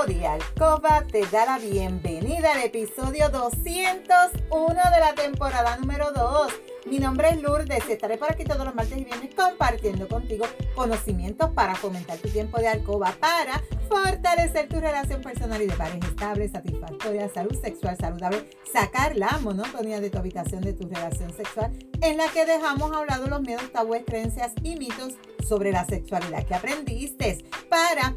Lodi 0.00 0.24
Alcoba 0.24 1.04
te 1.12 1.26
da 1.26 1.44
la 1.44 1.58
bienvenida 1.58 2.52
al 2.52 2.62
episodio 2.62 3.28
201 3.28 4.68
de 4.68 5.00
la 5.00 5.14
temporada 5.14 5.76
número 5.76 6.10
2. 6.12 6.52
Mi 6.86 6.98
nombre 6.98 7.28
es 7.28 7.42
Lourdes 7.42 7.84
y 7.86 7.92
estaré 7.92 8.16
por 8.16 8.32
aquí 8.32 8.44
todos 8.44 8.64
los 8.64 8.74
martes 8.74 8.96
y 8.96 9.04
viernes 9.04 9.34
compartiendo 9.34 10.08
contigo 10.08 10.46
conocimientos 10.74 11.50
para 11.50 11.74
fomentar 11.74 12.16
tu 12.16 12.30
tiempo 12.30 12.58
de 12.58 12.68
alcoba, 12.68 13.14
para 13.20 13.62
fortalecer 13.90 14.68
tu 14.68 14.80
relación 14.80 15.20
personal 15.20 15.60
y 15.60 15.66
de 15.66 15.76
pareja 15.76 16.08
estable, 16.08 16.48
satisfactoria, 16.48 17.28
salud 17.28 17.60
sexual 17.60 17.98
saludable, 18.00 18.48
sacar 18.72 19.16
la 19.16 19.38
monotonía 19.42 20.00
de 20.00 20.08
tu 20.08 20.16
habitación 20.16 20.62
de 20.62 20.72
tu 20.72 20.88
relación 20.88 21.30
sexual 21.36 21.76
en 22.00 22.16
la 22.16 22.26
que 22.28 22.46
dejamos 22.46 22.90
a 22.96 23.04
lado 23.04 23.26
los 23.26 23.42
miedos, 23.42 23.70
tabúes, 23.70 24.04
creencias 24.06 24.52
y 24.62 24.76
mitos 24.76 25.16
sobre 25.46 25.72
la 25.72 25.84
sexualidad 25.84 26.46
que 26.46 26.54
aprendiste 26.54 27.44
para 27.68 28.16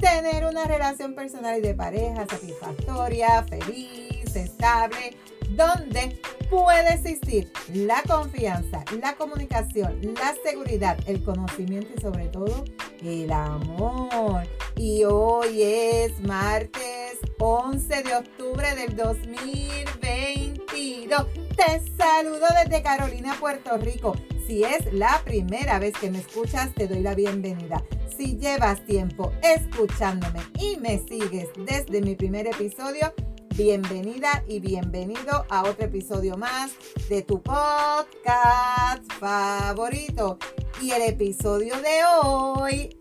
tener 0.00 0.46
una 0.46 0.64
relación 0.64 1.14
personal 1.14 1.58
y 1.58 1.60
de 1.60 1.74
pareja 1.74 2.26
satisfactoria, 2.26 3.44
feliz, 3.44 4.34
estable, 4.34 5.16
donde 5.50 6.20
puede 6.48 6.94
existir 6.94 7.52
la 7.74 8.02
confianza, 8.02 8.84
la 9.00 9.14
comunicación, 9.14 10.00
la 10.14 10.34
seguridad, 10.44 10.98
el 11.06 11.22
conocimiento 11.22 11.88
y 11.96 12.00
sobre 12.00 12.26
todo 12.26 12.64
el 13.02 13.32
amor. 13.32 14.46
Y 14.76 15.04
hoy 15.04 15.62
es 15.62 16.20
martes 16.20 17.18
11 17.38 18.02
de 18.02 18.14
octubre 18.14 18.74
del 18.74 18.94
2022. 18.96 21.26
Te 21.56 21.80
saludo 21.96 22.44
desde 22.62 22.82
Carolina, 22.82 23.34
Puerto 23.38 23.78
Rico. 23.78 24.14
Si 24.46 24.64
es 24.64 24.92
la 24.92 25.22
primera 25.24 25.78
vez 25.78 25.94
que 25.98 26.10
me 26.10 26.18
escuchas, 26.18 26.74
te 26.74 26.86
doy 26.88 27.00
la 27.00 27.14
bienvenida. 27.14 27.82
Si 28.16 28.36
llevas 28.36 28.84
tiempo 28.84 29.32
escuchándome 29.42 30.40
y 30.58 30.76
me 30.78 30.98
sigues 30.98 31.48
desde 31.56 32.02
mi 32.02 32.16
primer 32.16 32.46
episodio, 32.46 33.14
bienvenida 33.56 34.44
y 34.48 34.60
bienvenido 34.60 35.46
a 35.48 35.62
otro 35.62 35.86
episodio 35.86 36.36
más 36.36 36.72
de 37.08 37.22
tu 37.22 37.42
podcast 37.42 39.10
favorito. 39.18 40.38
Y 40.80 40.92
el 40.92 41.02
episodio 41.02 41.74
de 41.80 42.00
hoy 42.22 42.96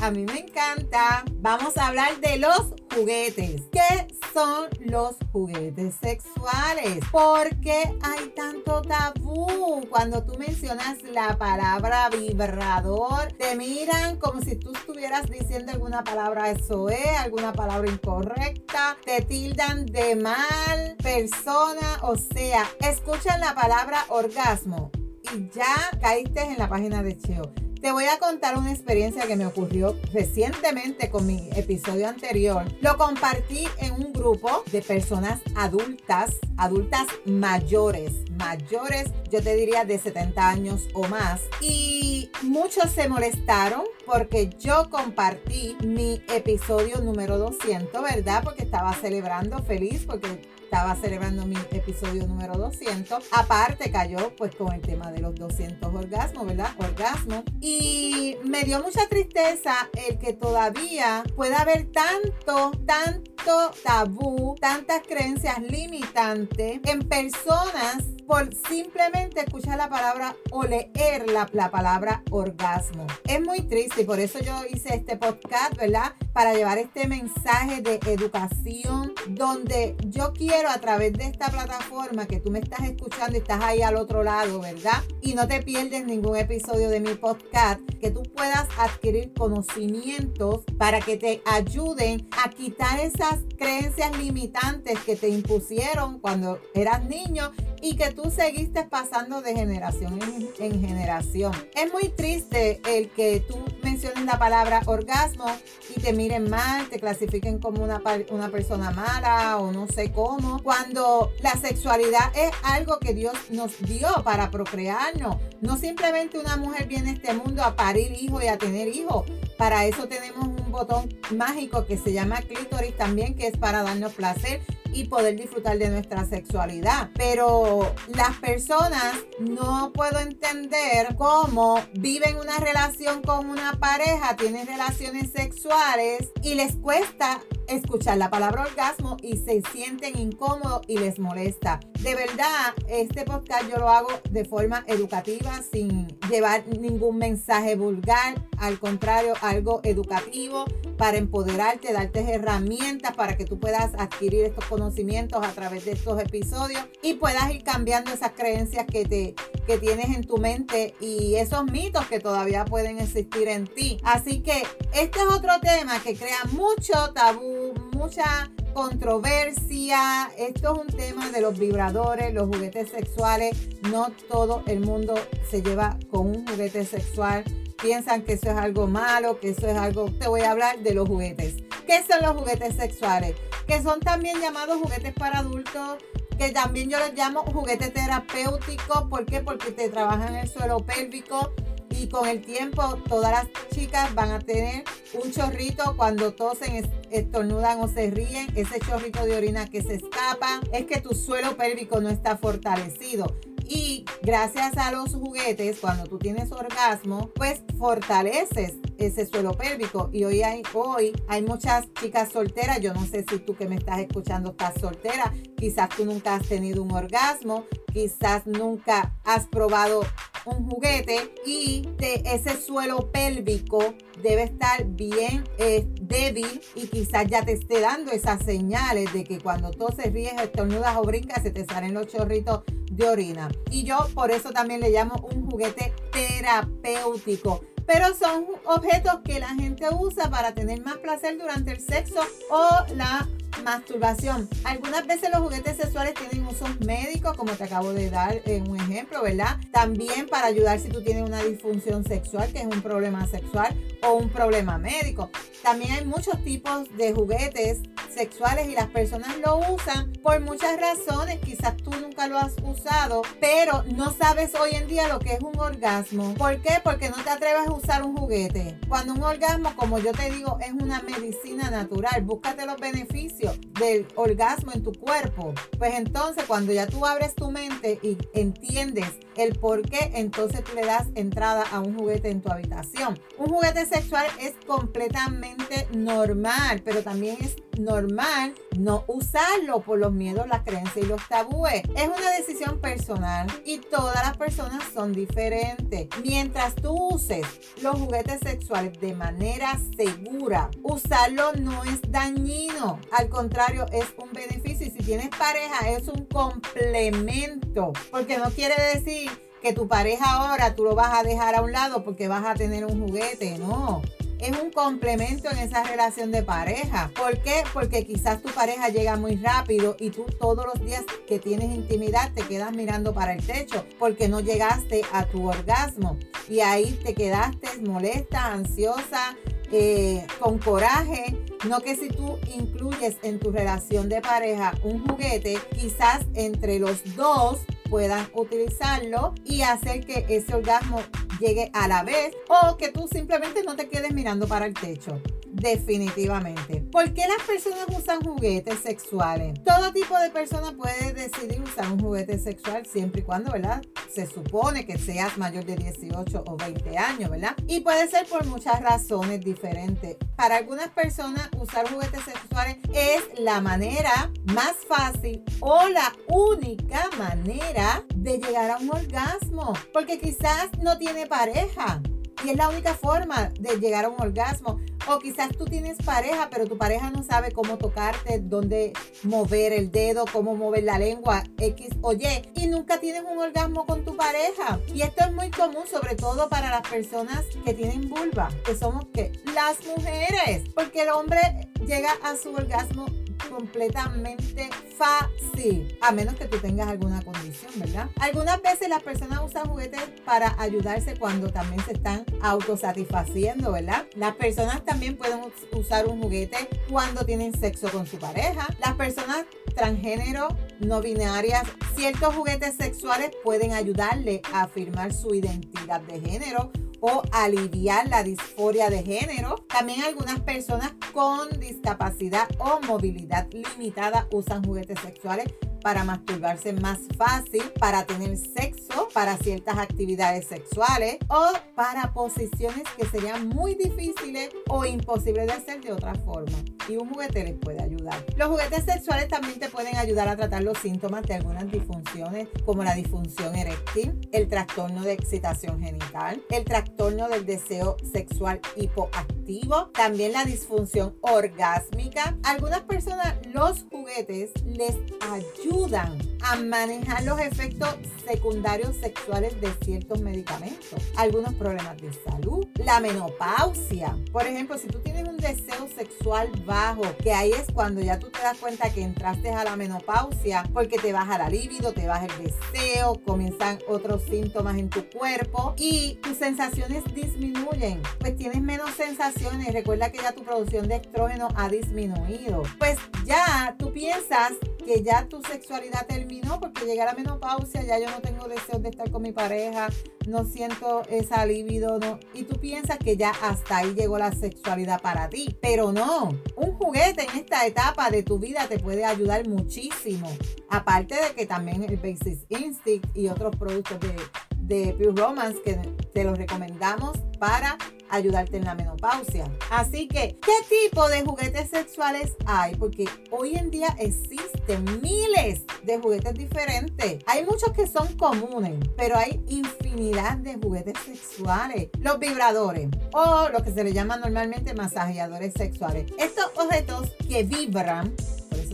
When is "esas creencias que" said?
158.12-159.04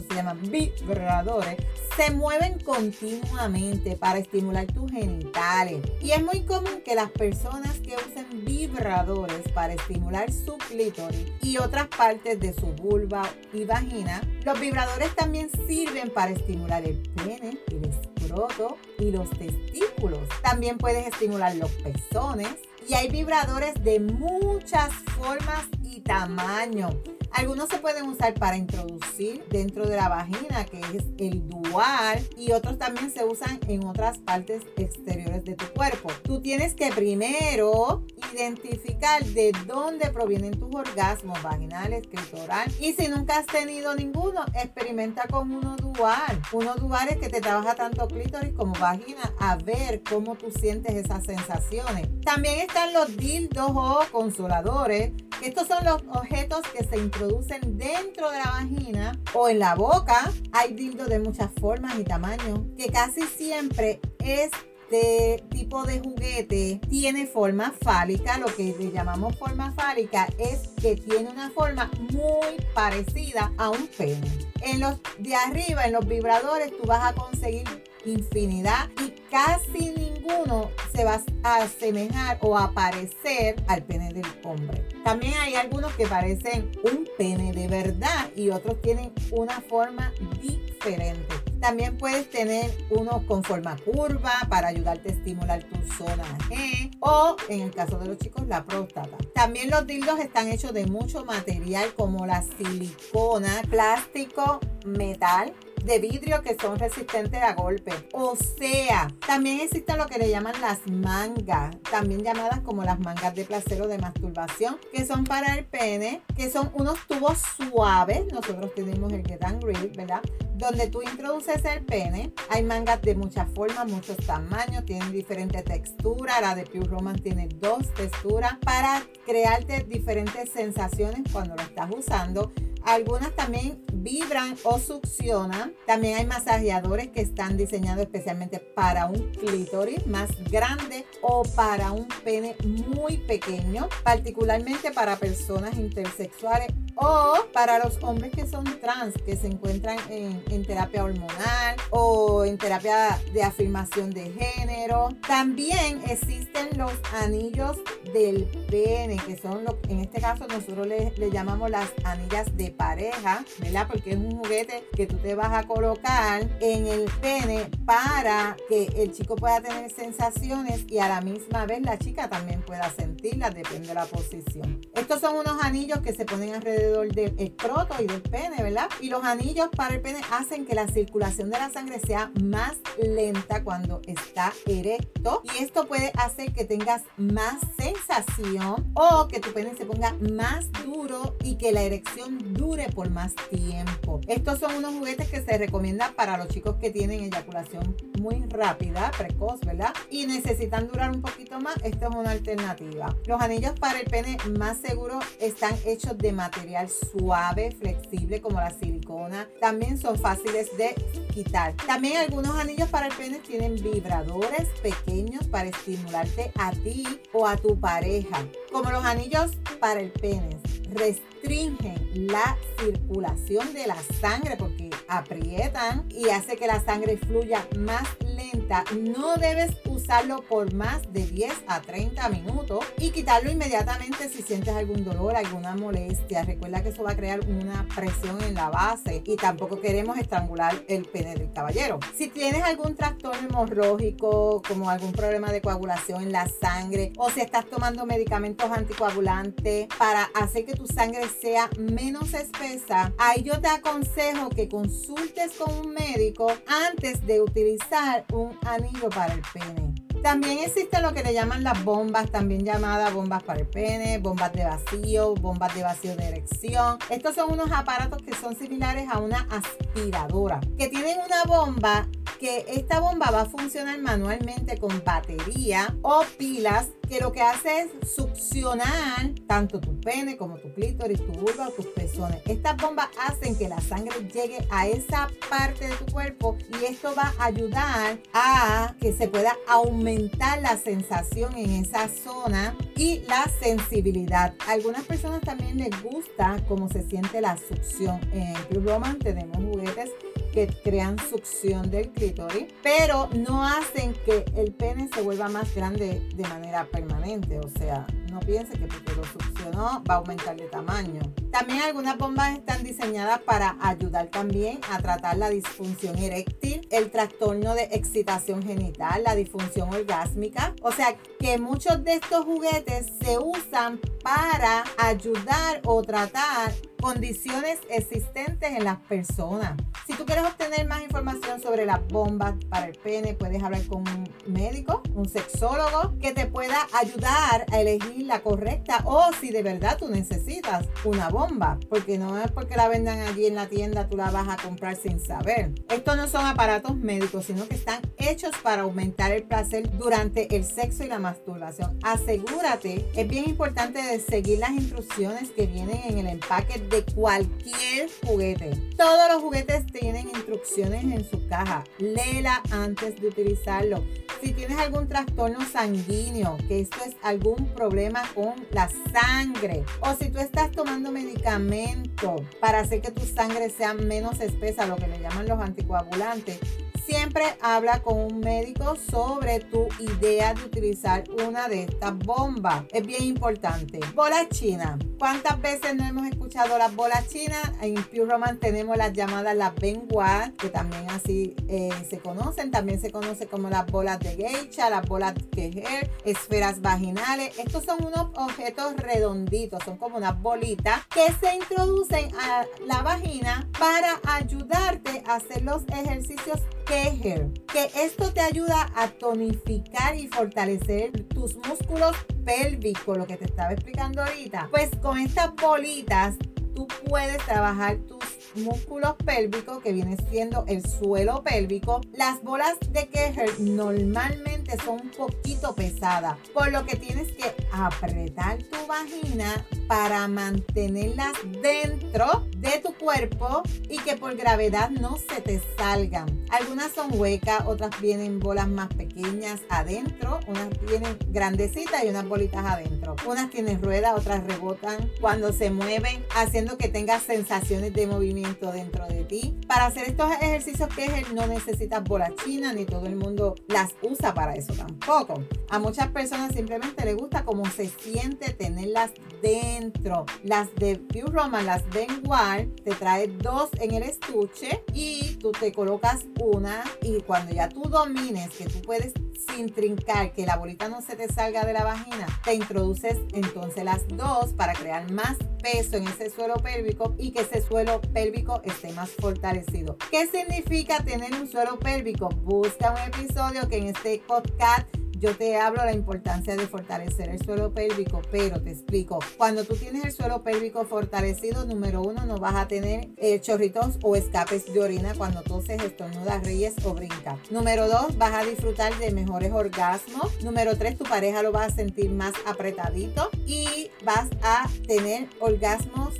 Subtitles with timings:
[0.08, 1.56] se llaman vibradores,
[1.96, 5.82] se mueven continuamente para estimular tus genitales.
[6.00, 11.58] Y es muy común que las personas que usen vibradores para estimular su clítoris y
[11.58, 17.58] otras partes de su vulva y vagina, los vibradores también sirven para estimular el pene,
[17.68, 20.20] el escroto y los testículos.
[20.42, 22.48] También puedes estimular los pezones.
[22.88, 26.94] Y hay vibradores de muchas formas y tamaños
[27.32, 32.52] algunos se pueden usar para introducir dentro de la vagina, que es el dual, y
[32.52, 36.10] otros también se usan en otras partes exteriores de tu cuerpo.
[36.22, 43.38] Tú tienes que primero identificar de dónde provienen tus orgasmos vaginales, clitoral, y si nunca
[43.38, 46.40] has tenido ninguno, experimenta con uno dual.
[46.52, 50.94] Uno dual es que te trabaja tanto clítoris como vagina a ver cómo tú sientes
[50.94, 52.08] esas sensaciones.
[52.24, 58.38] También están los dildos o consoladores, estos son los objetos que se introducen dentro de
[58.38, 60.30] la vagina o en la boca.
[60.52, 67.26] Hay dildos de muchas formas y tamaños que casi siempre este tipo de juguete tiene
[67.26, 68.38] forma fálica.
[68.38, 73.88] Lo que le llamamos forma fálica es que tiene una forma muy parecida a un
[73.88, 74.30] pene.
[74.62, 77.66] En los de arriba, en los vibradores, tú vas a conseguir
[78.04, 79.90] infinidad y casi
[80.28, 84.86] ninguno se va a asemejar o a parecer al pene del hombre.
[85.04, 91.26] También hay algunos que parecen un pene de verdad y otros tienen una forma diferente.
[91.60, 97.36] También puedes tener uno con forma curva para ayudarte a estimular tu zona G o
[97.48, 99.16] en el caso de los chicos la próstata.
[99.34, 105.52] También los dildos están hechos de mucho material como la silicona, plástico, metal,
[105.84, 107.92] de vidrio que son resistentes a golpe.
[108.12, 113.34] O sea, también existen lo que le llaman las mangas, también llamadas como las mangas
[113.34, 118.26] de placer o de masturbación, que son para el pene, que son unos tubos suaves.
[118.32, 120.22] Nosotros tenemos el Get and Grip, ¿verdad?
[120.56, 122.32] Donde tú introduces el pene.
[122.50, 126.40] Hay mangas de muchas formas, muchos tamaños, tienen diferentes texturas.
[126.40, 132.52] La de Pure Romance tiene dos texturas para crearte diferentes sensaciones cuando lo estás usando.
[132.84, 135.74] Algunas también vibran o succionan.
[135.86, 142.08] También hay masajeadores que están diseñados especialmente para un clítoris más grande o para un
[142.24, 149.36] pene muy pequeño, particularmente para personas intersexuales o para los hombres que son trans, que
[149.36, 155.08] se encuentran en, terapia hormonal o en terapia de afirmación de género.
[155.26, 157.78] También existen los anillos
[158.12, 162.70] del pene, que son, lo, en este caso nosotros le, le llamamos las anillas de
[162.70, 163.86] pareja, ¿verdad?
[163.88, 168.86] Porque es un juguete que tú te vas a colocar en el pene para que
[168.96, 173.54] el chico pueda tener sensaciones y a la misma vez la chica también pueda sentirlas,
[173.54, 174.80] depende de la posición.
[174.94, 178.88] Estos son unos anillos que se ponen alrededor del escroto y del pene, ¿verdad?
[179.00, 182.76] Y los anillos para el pene hacen que la circulación de la sangre sea más
[183.02, 189.52] lenta cuando está erecto y esto puede hacer que tengas más sensación o que tu
[189.52, 194.20] pene se ponga más duro y que la erección dure por más tiempo.
[194.26, 199.10] Estos son unos juguetes que se recomiendan para los chicos que tienen eyaculación muy rápida,
[199.16, 199.92] precoz, ¿verdad?
[200.10, 201.76] Y necesitan durar un poquito más.
[201.82, 203.14] Esto es una alternativa.
[203.26, 208.70] Los anillos para el pene más seguros están hechos de material suave, flexible como la
[208.70, 209.48] silicona.
[209.60, 210.94] También son fáciles de
[211.32, 211.74] quitar.
[211.86, 217.56] También algunos anillos para el pene tienen vibradores pequeños para estimularte a ti o a
[217.56, 218.46] tu pareja.
[218.70, 220.58] Como los anillos para el pene
[221.38, 228.04] restringen la circulación de la sangre porque aprietan y hace que la sangre fluya más
[228.22, 228.84] lenta.
[228.96, 234.74] No debes usarlo por más de 10 a 30 minutos y quitarlo inmediatamente si sientes
[234.74, 236.44] algún dolor, alguna molestia.
[236.44, 240.82] Recuerda que eso va a crear una presión en la base y tampoco queremos estrangular
[240.88, 241.98] el pene del caballero.
[242.16, 247.40] Si tienes algún trastorno hemorrógico, como algún problema de coagulación en la sangre o si
[247.40, 253.68] estás tomando medicamentos anticoagulantes para hacer que tu sangre sea menos espesa, ahí yo te
[253.68, 259.94] aconsejo que consultes con un médico antes de utilizar un anillo para el pene.
[260.22, 264.52] También existen lo que le llaman las bombas, también llamadas bombas para el pene, bombas
[264.52, 266.98] de vacío, bombas de vacío de erección.
[267.08, 272.08] Estos son unos aparatos que son similares a una aspiradora, que tienen una bomba
[272.40, 277.80] que esta bomba va a funcionar manualmente con batería o pilas que lo que hace
[277.80, 282.40] es succionar tanto tu pene como tu clítoris, tu vulva o tus pezones.
[282.46, 287.14] Estas bombas hacen que la sangre llegue a esa parte de tu cuerpo y esto
[287.16, 293.50] va a ayudar a que se pueda aumentar la sensación en esa zona y la
[293.60, 294.54] sensibilidad.
[294.66, 298.20] A algunas personas también les gusta cómo se siente la succión.
[298.32, 300.10] En Blue Roman tenemos juguetes
[300.66, 306.20] que crean succión del clítoris, pero no hacen que el pene se vuelva más grande
[306.34, 307.60] de manera permanente.
[307.60, 311.20] O sea, no piense que porque lo succionó va a aumentar de tamaño.
[311.58, 317.74] También algunas bombas están diseñadas para ayudar también a tratar la disfunción eréctil, el trastorno
[317.74, 320.76] de excitación genital, la disfunción orgásmica.
[320.82, 328.70] O sea que muchos de estos juguetes se usan para ayudar o tratar condiciones existentes
[328.70, 329.74] en las personas.
[330.06, 333.98] Si tú quieres obtener más información sobre las bombas para el pene, puedes hablar con
[334.08, 339.62] un médico, un sexólogo, que te pueda ayudar a elegir la correcta o si de
[339.62, 341.47] verdad tú necesitas una bomba,
[341.88, 344.96] porque no es porque la vendan allí en la tienda, tú la vas a comprar
[344.96, 345.72] sin saber.
[345.88, 350.64] Estos no son aparatos médicos, sino que están hechos para aumentar el placer durante el
[350.64, 351.98] sexo y la masturbación.
[352.02, 358.10] Asegúrate, es bien importante de seguir las instrucciones que vienen en el empaque de cualquier
[358.24, 358.70] juguete.
[358.96, 361.84] Todos los juguetes tienen instrucciones en su caja.
[361.98, 364.04] Léela antes de utilizarlo.
[364.42, 370.28] Si tienes algún trastorno sanguíneo, que esto es algún problema con la sangre, o si
[370.30, 375.20] tú estás tomando medicamento para hacer que tu sangre sea menos espesa, lo que le
[375.20, 376.58] llaman los anticoagulantes,
[377.08, 382.84] Siempre habla con un médico sobre tu idea de utilizar una de estas bombas.
[382.92, 383.98] Es bien importante.
[384.14, 384.98] Bolas chinas.
[385.18, 387.62] ¿Cuántas veces no hemos escuchado las bolas chinas?
[387.80, 392.70] En Pure Roman tenemos las llamadas las Benoit, que también así eh, se conocen.
[392.70, 397.58] También se conoce como las bolas de geisha, las bolas quejer, esferas vaginales.
[397.58, 403.66] Estos son unos objetos redonditos, son como unas bolitas que se introducen a la vagina
[403.78, 411.56] para ayudarte a hacer los ejercicios que esto te ayuda a tonificar y fortalecer tus
[411.56, 414.68] músculos pélvicos, lo que te estaba explicando ahorita.
[414.70, 416.36] Pues con estas bolitas
[416.74, 422.00] tú puedes trabajar tus músculos pélvicos, que viene siendo el suelo pélvico.
[422.14, 428.62] Las bolas de Keher normalmente son un poquito pesadas, por lo que tienes que apretar
[428.64, 431.32] tu vagina para mantenerlas
[431.62, 436.44] dentro de tu cuerpo y que por gravedad no se te salgan.
[436.50, 442.64] Algunas son huecas, otras vienen bolas más pequeñas adentro, unas vienen grandecitas y unas bolitas
[442.64, 443.16] adentro.
[443.26, 449.06] Unas tienen ruedas, otras rebotan cuando se mueven, haciendo que tengas sensaciones de movimiento dentro
[449.06, 449.56] de ti.
[449.66, 454.34] Para hacer estos ejercicios que no necesitas bolas chinas ni todo el mundo las usa
[454.34, 455.42] para eso tampoco.
[455.70, 460.26] A muchas personas simplemente les gusta cómo se siente tenerlas dentro.
[460.44, 465.72] Las de Pure Roman, las Benoit, te trae dos en el estuche y tú te
[465.72, 469.12] colocas una y cuando ya tú domines que tú puedes
[469.46, 473.84] sin trincar, que la bolita no se te salga de la vagina, te introduces entonces
[473.84, 478.60] las dos para crear más peso en ese suelo pélvico y que ese suelo pélvico
[478.64, 479.96] esté más fortalecido.
[480.10, 482.28] ¿Qué significa tener un suelo pélvico?
[482.28, 487.28] Busca un episodio que en este podcast yo te hablo de la importancia de fortalecer
[487.28, 489.18] el suelo pélvico, pero te explico.
[489.36, 493.98] Cuando tú tienes el suelo pélvico fortalecido, número uno, no vas a tener eh, chorritos
[494.02, 497.38] o escapes de orina cuando toses, estornudas, ríes o brincas.
[497.50, 500.42] Número dos, vas a disfrutar de mejores orgasmos.
[500.42, 506.14] Número tres, tu pareja lo va a sentir más apretadito y vas a tener orgasmos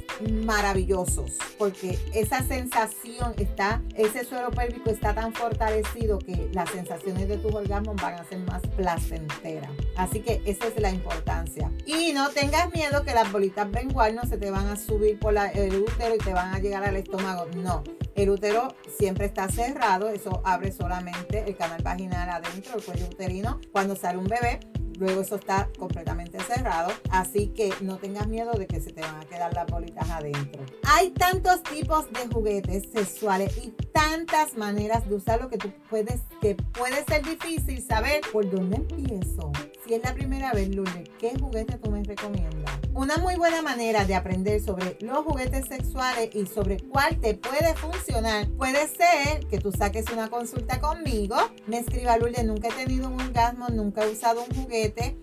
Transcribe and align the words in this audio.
maravillosos 0.44 1.38
porque 1.58 1.98
esa 2.14 2.42
sensación 2.42 3.34
está, 3.37 3.82
ese 3.94 4.24
suelo 4.24 4.50
pélvico 4.50 4.90
está 4.90 5.14
tan 5.14 5.34
fortalecido 5.34 6.18
que 6.18 6.48
las 6.52 6.70
sensaciones 6.70 7.28
de 7.28 7.37
tus 7.37 7.52
orgasmos 7.52 7.96
van 7.96 8.14
a 8.14 8.24
ser 8.24 8.38
más 8.38 8.62
placentera. 8.88 9.70
Así 9.96 10.20
que 10.20 10.40
esa 10.46 10.68
es 10.68 10.81
la 10.81 10.90
importancia. 10.90 11.70
Y 11.85 12.12
no 12.12 12.31
tengas 12.31 12.72
miedo 12.72 13.03
que 13.05 13.12
las 13.12 13.31
bolitas 13.31 13.70
bengual 13.70 14.14
no 14.14 14.22
se 14.22 14.38
te 14.38 14.51
van 14.51 14.66
a 14.68 14.77
subir 14.77 15.18
por 15.18 15.37
el 15.37 15.83
útero 15.83 16.14
y 16.14 16.18
te 16.18 16.33
van 16.33 16.55
a 16.55 16.59
llegar 16.59 16.85
al 16.85 16.96
estómago. 16.96 17.46
No. 17.57 17.85
El 18.14 18.31
útero 18.31 18.74
siempre 18.98 19.27
está 19.27 19.48
cerrado, 19.48 20.09
eso 20.09 20.40
abre 20.44 20.72
solamente 20.72 21.44
el 21.46 21.57
canal 21.57 21.83
vaginal 21.83 22.31
adentro, 22.31 22.77
el 22.77 22.83
cuello 22.83 23.07
uterino, 23.07 23.61
cuando 23.72 23.94
sale 23.94 24.18
un 24.18 24.27
bebé 24.27 24.59
luego 24.98 25.20
eso 25.20 25.37
está 25.37 25.68
completamente 25.78 26.38
cerrado, 26.40 26.92
así 27.11 27.48
que 27.48 27.72
no 27.80 27.96
tengas 27.96 28.26
miedo 28.26 28.52
de 28.52 28.66
que 28.66 28.80
se 28.80 28.92
te 28.92 29.00
van 29.00 29.16
a 29.16 29.24
quedar 29.24 29.54
las 29.54 29.66
bolitas 29.66 30.08
adentro. 30.11 30.64
Hay 30.84 31.11
tantos 31.11 31.62
tipos 31.62 32.11
de 32.12 32.26
juguetes 32.32 32.88
sexuales 32.92 33.56
y 33.58 33.70
tantas 33.92 34.56
maneras 34.56 35.08
de 35.08 35.14
usarlo 35.14 35.48
que 35.48 35.58
tú 35.58 35.72
puedes, 35.88 36.20
que 36.40 36.54
puede 36.54 37.04
ser 37.04 37.24
difícil 37.24 37.82
saber 37.82 38.20
por 38.32 38.50
dónde 38.50 38.76
empiezo 38.76 39.52
si 39.88 39.94
es 39.94 40.03
la 40.03 40.12
primera 40.12 40.53
vez, 40.53 40.68
Lourdes, 40.68 41.09
¿qué 41.18 41.33
juguete 41.40 41.79
tú 41.79 41.90
me 41.90 42.05
recomiendas? 42.05 42.74
Una 42.92 43.16
muy 43.16 43.37
buena 43.37 43.62
manera 43.62 44.05
de 44.05 44.14
aprender 44.14 44.61
sobre 44.62 44.98
los 45.01 45.24
juguetes 45.24 45.66
sexuales 45.66 46.29
y 46.35 46.44
sobre 46.46 46.77
cuál 46.77 47.18
te 47.18 47.35
puede 47.35 47.74
funcionar 47.74 48.46
puede 48.59 48.87
ser 48.87 49.46
que 49.46 49.59
tú 49.59 49.72
saques 49.72 50.05
una 50.12 50.29
consulta 50.29 50.79
conmigo, 50.79 51.37
me 51.66 51.79
escriba 51.79 52.18
Lourdes, 52.18 52.44
nunca 52.44 52.68
he 52.68 52.85
tenido 52.85 53.09
un 53.09 53.18
orgasmo, 53.18 53.68
nunca 53.68 54.05
he 54.05 54.11
usado 54.11 54.44
un 54.44 54.55
juguete, 54.55 55.16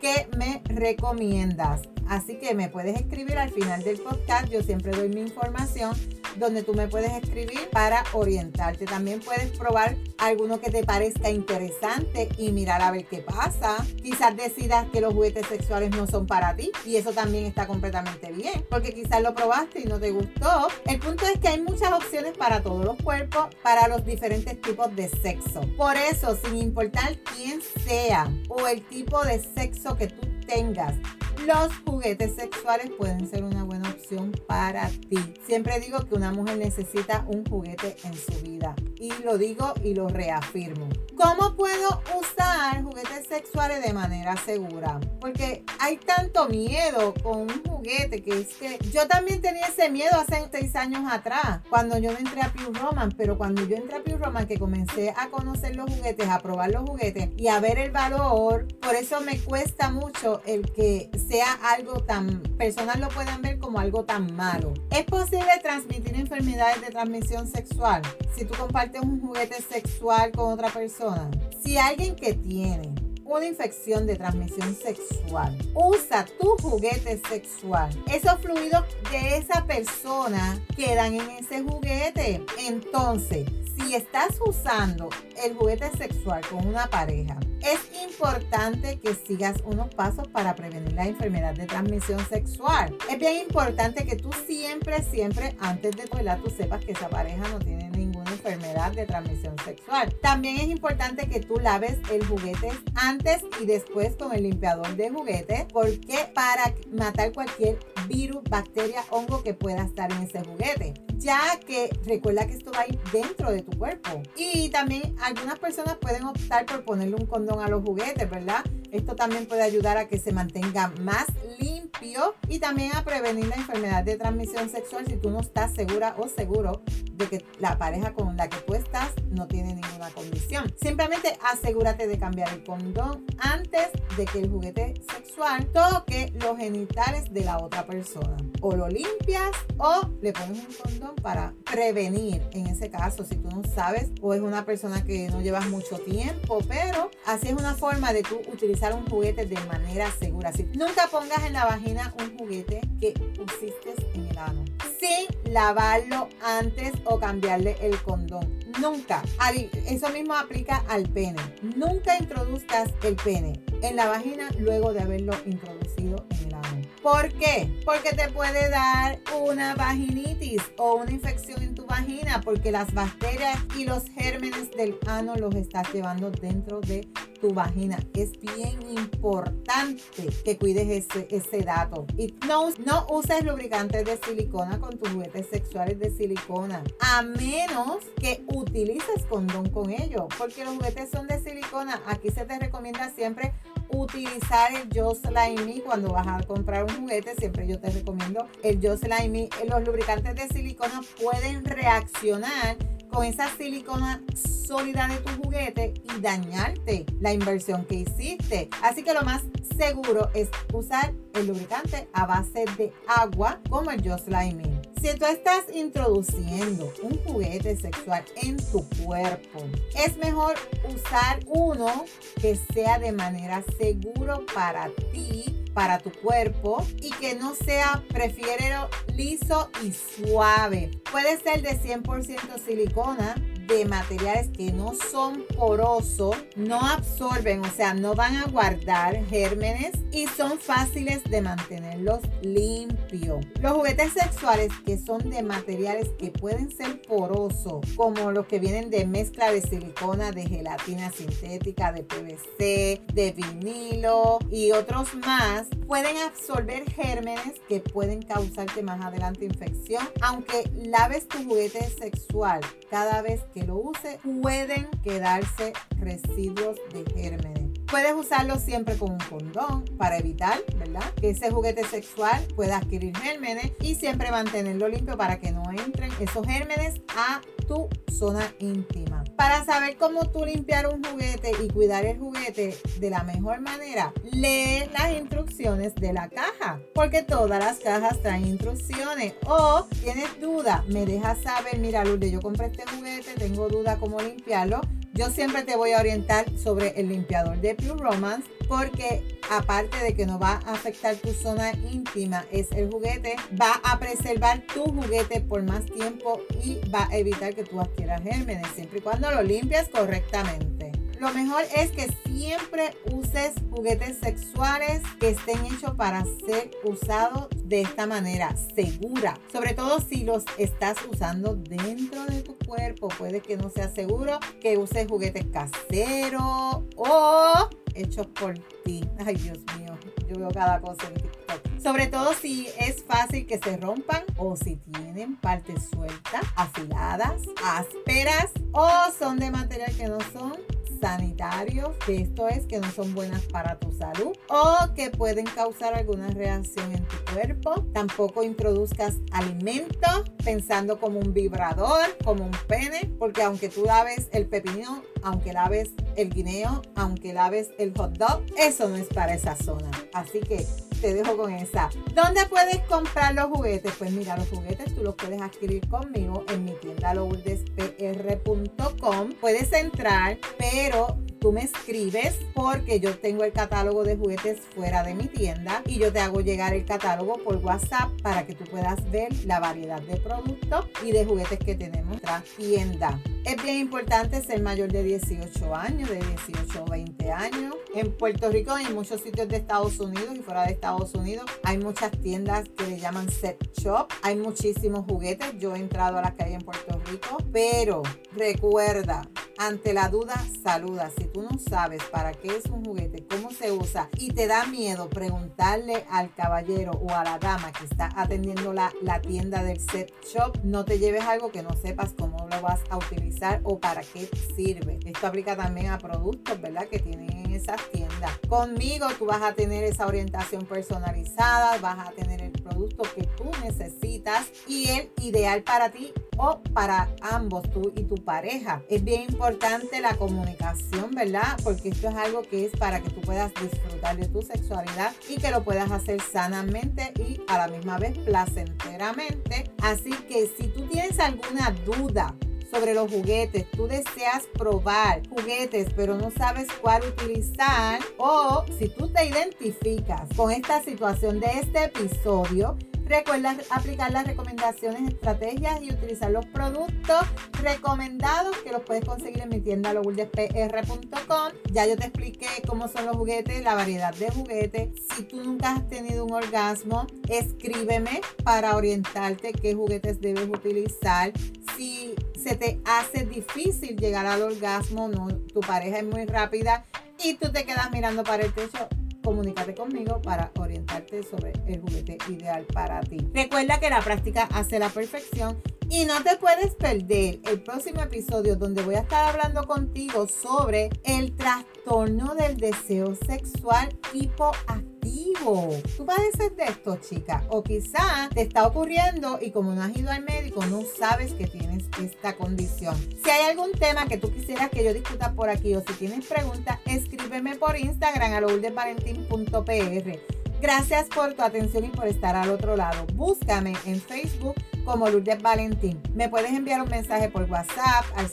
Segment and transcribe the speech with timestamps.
[0.00, 1.80] ¿qué me recomiendas?
[2.08, 5.96] Así que me puedes escribir al final del podcast, yo siempre doy mi información
[6.36, 8.84] donde tú me puedes escribir para orientarte.
[8.84, 13.84] También puedes probar alguno que te parezca interesante y mirar a ver qué pasa.
[14.02, 18.32] Quizás decidas que los juguetes sexuales no son para ti y eso también está completamente
[18.32, 20.68] bien, porque quizás lo probaste y no te gustó.
[20.86, 24.94] El punto es que hay muchas opciones para todos los cuerpos, para los diferentes tipos
[24.94, 25.62] de sexo.
[25.76, 30.94] Por eso, sin importar quién sea o el tipo de sexo que tú tengas,
[31.46, 33.91] los juguetes sexuales pueden ser una buena
[34.46, 35.18] para ti.
[35.46, 38.74] Siempre digo que una mujer necesita un juguete en su vida.
[38.98, 40.88] Y lo digo y lo reafirmo.
[41.16, 45.00] ¿Cómo puedo usar juguetes sexuales de manera segura?
[45.20, 50.12] Porque hay tanto miedo con un juguete que es que yo también tenía ese miedo
[50.14, 53.12] hace seis años atrás, cuando yo entré a Pure Roman.
[53.16, 56.70] Pero cuando yo entré a Pure Roman, que comencé a conocer los juguetes, a probar
[56.70, 61.52] los juguetes y a ver el valor, por eso me cuesta mucho el que sea
[61.72, 64.74] algo tan, personas lo puedan ver como algo tan malo.
[64.90, 68.02] Es posible transmitir enfermedades de transmisión sexual
[68.34, 71.30] si tú compartes un juguete sexual con otra persona.
[71.64, 77.90] Si alguien que tiene una infección de transmisión sexual, usa tu juguete sexual.
[78.12, 82.44] Esos fluidos de esa persona quedan en ese juguete.
[82.58, 85.08] Entonces, si estás usando
[85.42, 91.06] el juguete sexual con una pareja, es importante que sigas unos pasos para prevenir la
[91.06, 92.96] enfermedad de transmisión sexual.
[93.10, 97.48] Es bien importante que tú siempre, siempre, antes de bailar, tú sepas que esa pareja
[97.48, 98.11] no tiene ninguna
[98.42, 100.14] enfermedad de transmisión sexual.
[100.20, 105.10] También es importante que tú laves el juguete antes y después con el limpiador de
[105.10, 107.78] juguete, porque para matar cualquier
[108.08, 112.80] virus, bacteria, hongo que pueda estar en ese juguete ya que recuerda que esto va
[112.80, 114.22] a ir dentro de tu cuerpo.
[114.36, 118.64] Y también algunas personas pueden optar por ponerle un condón a los juguetes, ¿verdad?
[118.90, 121.26] Esto también puede ayudar a que se mantenga más
[121.58, 126.16] limpio y también a prevenir la enfermedad de transmisión sexual si tú no estás segura
[126.18, 126.82] o seguro
[127.22, 130.72] de que la pareja con la que tú estás no tiene ninguna condición.
[130.80, 137.32] Simplemente asegúrate de cambiar el condón antes de que el juguete sexual toque los genitales
[137.32, 138.36] de la otra persona.
[138.60, 143.48] O lo limpias o le pones un condón para prevenir en ese caso si tú
[143.48, 147.74] no sabes o es una persona que no llevas mucho tiempo, pero así es una
[147.74, 150.52] forma de tú utilizar un juguete de manera segura.
[150.52, 154.64] Si nunca pongas en la vagina un juguete que pusiste en el ano
[155.02, 158.60] sin lavarlo antes o cambiarle el condón.
[158.80, 159.22] Nunca.
[159.86, 161.40] Eso mismo aplica al pene.
[161.76, 166.24] Nunca introduzcas el pene en la vagina luego de haberlo introducido.
[167.02, 167.68] ¿Por qué?
[167.84, 173.58] Porque te puede dar una vaginitis o una infección en tu vagina porque las bacterias
[173.76, 177.08] y los gérmenes del ano los estás llevando dentro de
[177.40, 177.98] tu vagina.
[178.14, 180.02] Es bien importante
[180.44, 182.06] que cuides ese, dato.
[182.16, 187.98] Y no, no uses lubricantes de silicona con tus juguetes sexuales de silicona, a menos
[188.20, 192.00] que utilices condón con ellos, porque los juguetes son de silicona.
[192.06, 193.52] Aquí se te recomienda siempre
[193.94, 197.34] utilizar el Just Like Me cuando vas a comprar un juguete.
[197.36, 199.48] Siempre yo te recomiendo el Just Like Me.
[199.68, 202.76] Los lubricantes de silicona pueden reaccionar
[203.10, 204.22] con esa silicona
[204.66, 208.68] sólida de tu juguete y dañarte la inversión que hiciste.
[208.82, 209.42] Así que lo más
[209.76, 214.81] seguro es usar el lubricante a base de agua como el Just Like Me.
[215.02, 219.64] Si tú estás introduciendo un juguete sexual en tu cuerpo,
[219.96, 220.54] es mejor
[220.94, 222.04] usar uno
[222.40, 228.70] que sea de manera seguro para ti para tu cuerpo y que no sea, prefiere
[229.14, 230.90] liso y suave.
[231.10, 233.34] Puede ser de 100% silicona,
[233.72, 239.92] de materiales que no son porosos, no absorben, o sea, no van a guardar gérmenes
[240.10, 243.44] y son fáciles de mantenerlos limpios.
[243.60, 248.90] Los juguetes sexuales que son de materiales que pueden ser porosos, como los que vienen
[248.90, 256.18] de mezcla de silicona, de gelatina sintética, de PVC, de vinilo y otros más, pueden
[256.18, 260.06] absorber gérmenes que pueden causarte más adelante infección.
[260.20, 262.60] Aunque laves tu juguete sexual
[262.92, 267.70] cada vez que lo use, pueden quedarse residuos de gérmenes.
[267.90, 271.10] Puedes usarlo siempre con un condón para evitar, ¿verdad?
[271.18, 276.10] Que ese juguete sexual pueda adquirir gérmenes y siempre mantenerlo limpio para que no entren
[276.20, 277.40] esos gérmenes a
[277.72, 279.24] tu zona íntima.
[279.36, 284.12] Para saber cómo tú limpiar un juguete y cuidar el juguete de la mejor manera,
[284.30, 289.34] lee las instrucciones de la caja, porque todas las cajas traen instrucciones.
[289.46, 294.20] O tienes duda, me dejas saber, mira Lourdes, yo compré este juguete, tengo duda cómo
[294.20, 294.82] limpiarlo
[295.14, 300.14] yo siempre te voy a orientar sobre el limpiador de Pure Romance porque aparte de
[300.14, 304.84] que no va a afectar tu zona íntima, es el juguete, va a preservar tu
[304.84, 309.30] juguete por más tiempo y va a evitar que tú adquieras gérmenes siempre y cuando
[309.30, 310.71] lo limpias correctamente.
[311.22, 317.82] Lo mejor es que siempre uses juguetes sexuales que estén hechos para ser usados de
[317.82, 319.38] esta manera, segura.
[319.52, 323.06] Sobre todo si los estás usando dentro de tu cuerpo.
[323.06, 329.08] Puede que no sea seguro que uses juguetes caseros o hechos por ti.
[329.24, 329.96] Ay, Dios mío,
[330.28, 331.80] yo veo cada cosa en TikTok.
[331.80, 338.50] Sobre todo si es fácil que se rompan o si tienen partes sueltas, afiladas, ásperas
[338.72, 340.71] o son de material que no son
[341.02, 345.94] sanitarios, que esto es que no son buenas para tu salud o que pueden causar
[345.94, 347.84] alguna reacción en tu cuerpo.
[347.92, 354.46] Tampoco introduzcas alimentos pensando como un vibrador, como un pene, porque aunque tú laves el
[354.46, 359.56] pepino, aunque laves el guineo, aunque laves el hot dog, eso no es para esa
[359.56, 359.90] zona.
[360.14, 360.64] Así que
[361.02, 361.90] te dejo con esa.
[362.14, 363.92] ¿Dónde puedes comprar los juguetes?
[363.98, 369.32] Pues mira, los juguetes tú los puedes adquirir conmigo en mi tienda lourdespr.com.
[369.40, 375.14] Puedes entrar, pero tú me escribes porque yo tengo el catálogo de juguetes fuera de
[375.14, 379.10] mi tienda y yo te hago llegar el catálogo por WhatsApp para que tú puedas
[379.10, 383.20] ver la variedad de productos y de juguetes que tenemos en nuestra tienda.
[383.44, 387.74] Es bien importante ser mayor de 18 años, de 18 o 20 años.
[387.92, 391.46] En Puerto Rico y en muchos sitios de Estados Unidos y fuera de Estados Unidos
[391.64, 394.08] hay muchas tiendas que le llaman set shop.
[394.22, 395.58] Hay muchísimos juguetes.
[395.58, 397.38] Yo he entrado a las que hay en Puerto Rico.
[397.52, 398.02] Pero
[398.36, 399.28] recuerda,
[399.58, 401.10] ante la duda, saluda.
[401.16, 404.64] Si tú no sabes para qué es un juguete, cómo se usa y te da
[404.66, 409.80] miedo preguntarle al caballero o a la dama que está atendiendo la, la tienda del
[409.80, 413.78] set shop, no te lleves algo que no sepas cómo lo vas a utilizar o
[413.78, 414.98] para qué sirve.
[415.04, 416.86] Esto aplica también a productos, ¿verdad?
[416.88, 418.38] Que tienen en esas tiendas.
[418.48, 423.50] Conmigo tú vas a tener esa orientación personalizada, vas a tener el producto que tú
[423.62, 428.82] necesitas y el ideal para ti o para ambos, tú y tu pareja.
[428.88, 431.58] Es bien importante la comunicación, ¿verdad?
[431.64, 435.34] Porque esto es algo que es para que tú puedas disfrutar de tu sexualidad y
[435.34, 439.68] que lo puedas hacer sanamente y a la misma vez placenteramente.
[439.82, 442.36] Así que si tú tienes alguna duda,
[442.70, 449.08] sobre los juguetes, tú deseas probar juguetes pero no sabes cuál utilizar o si tú
[449.08, 456.30] te identificas con esta situación de este episodio, Recuerda aplicar las recomendaciones, estrategias y utilizar
[456.30, 457.22] los productos
[457.62, 461.52] recomendados que los puedes conseguir en mi tienda lourdes.pr.com.
[461.72, 464.90] Ya yo te expliqué cómo son los juguetes, la variedad de juguetes.
[465.14, 471.32] Si tú nunca has tenido un orgasmo, escríbeme para orientarte qué juguetes debes utilizar.
[471.76, 476.84] Si se te hace difícil llegar al orgasmo, no, tu pareja es muy rápida
[477.22, 478.88] y tú te quedas mirando para el techo,
[479.22, 483.18] comunícate conmigo para orientarte sobre el juguete ideal para ti.
[483.32, 488.56] Recuerda que la práctica hace la perfección y no te puedes perder el próximo episodio
[488.56, 494.92] donde voy a estar hablando contigo sobre el trastorno del deseo sexual hipoactivo
[495.96, 497.44] Tú padeces de esto, chica.
[497.48, 501.46] O quizá te está ocurriendo y como no has ido al médico, no sabes que
[501.46, 502.94] tienes esta condición.
[503.24, 506.26] Si hay algún tema que tú quisieras que yo discuta por aquí o si tienes
[506.26, 510.18] preguntas, escríbeme por Instagram a lourdesvalentín.pr.
[510.60, 513.04] Gracias por tu atención y por estar al otro lado.
[513.14, 516.00] Búscame en Facebook como Lourdes Valentín.
[516.14, 518.28] Me puedes enviar un mensaje por WhatsApp al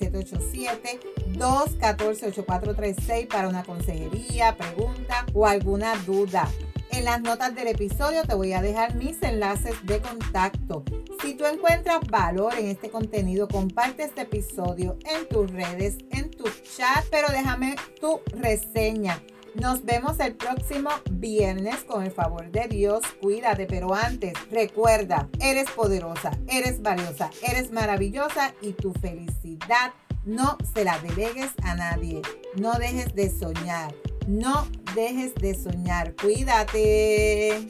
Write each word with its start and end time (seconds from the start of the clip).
787-214-8436 1.37 3.27
para 3.27 3.47
una 3.47 3.63
consejería, 3.63 4.55
pregunta 4.55 5.25
o 5.33 5.45
alguna 5.45 5.95
duda. 6.05 6.47
En 6.91 7.05
las 7.05 7.21
notas 7.21 7.53
del 7.53 7.67
episodio 7.67 8.23
te 8.23 8.33
voy 8.33 8.53
a 8.53 8.61
dejar 8.61 8.95
mis 8.95 9.21
enlaces 9.21 9.75
de 9.83 10.01
contacto. 10.01 10.83
Si 11.21 11.35
tú 11.35 11.45
encuentras 11.45 11.99
valor 12.09 12.55
en 12.57 12.67
este 12.67 12.89
contenido, 12.89 13.47
comparte 13.47 14.03
este 14.03 14.21
episodio 14.21 14.97
en 15.05 15.27
tus 15.27 15.51
redes, 15.51 15.97
en 16.11 16.31
tu 16.31 16.45
chat, 16.45 17.05
pero 17.11 17.27
déjame 17.29 17.75
tu 17.99 18.21
reseña. 18.31 19.21
Nos 19.55 19.83
vemos 19.83 20.19
el 20.19 20.35
próximo 20.35 20.89
viernes 21.11 21.83
con 21.83 22.03
el 22.03 22.11
favor 22.11 22.51
de 22.51 22.67
Dios. 22.67 23.01
Cuídate, 23.21 23.65
pero 23.65 23.93
antes 23.93 24.33
recuerda, 24.51 25.27
eres 25.39 25.69
poderosa, 25.71 26.31
eres 26.47 26.81
valiosa, 26.81 27.29
eres 27.41 27.71
maravillosa 27.71 28.53
y 28.61 28.73
tu 28.73 28.93
felicidad 28.93 29.93
no 30.25 30.57
se 30.73 30.83
la 30.83 30.99
delegues 30.99 31.51
a 31.63 31.75
nadie. 31.75 32.21
No 32.55 32.73
dejes 32.73 33.15
de 33.15 33.29
soñar. 33.29 33.93
No 34.27 34.67
dejes 34.93 35.33
de 35.35 35.55
soñar. 35.55 36.15
Cuídate. 36.15 37.67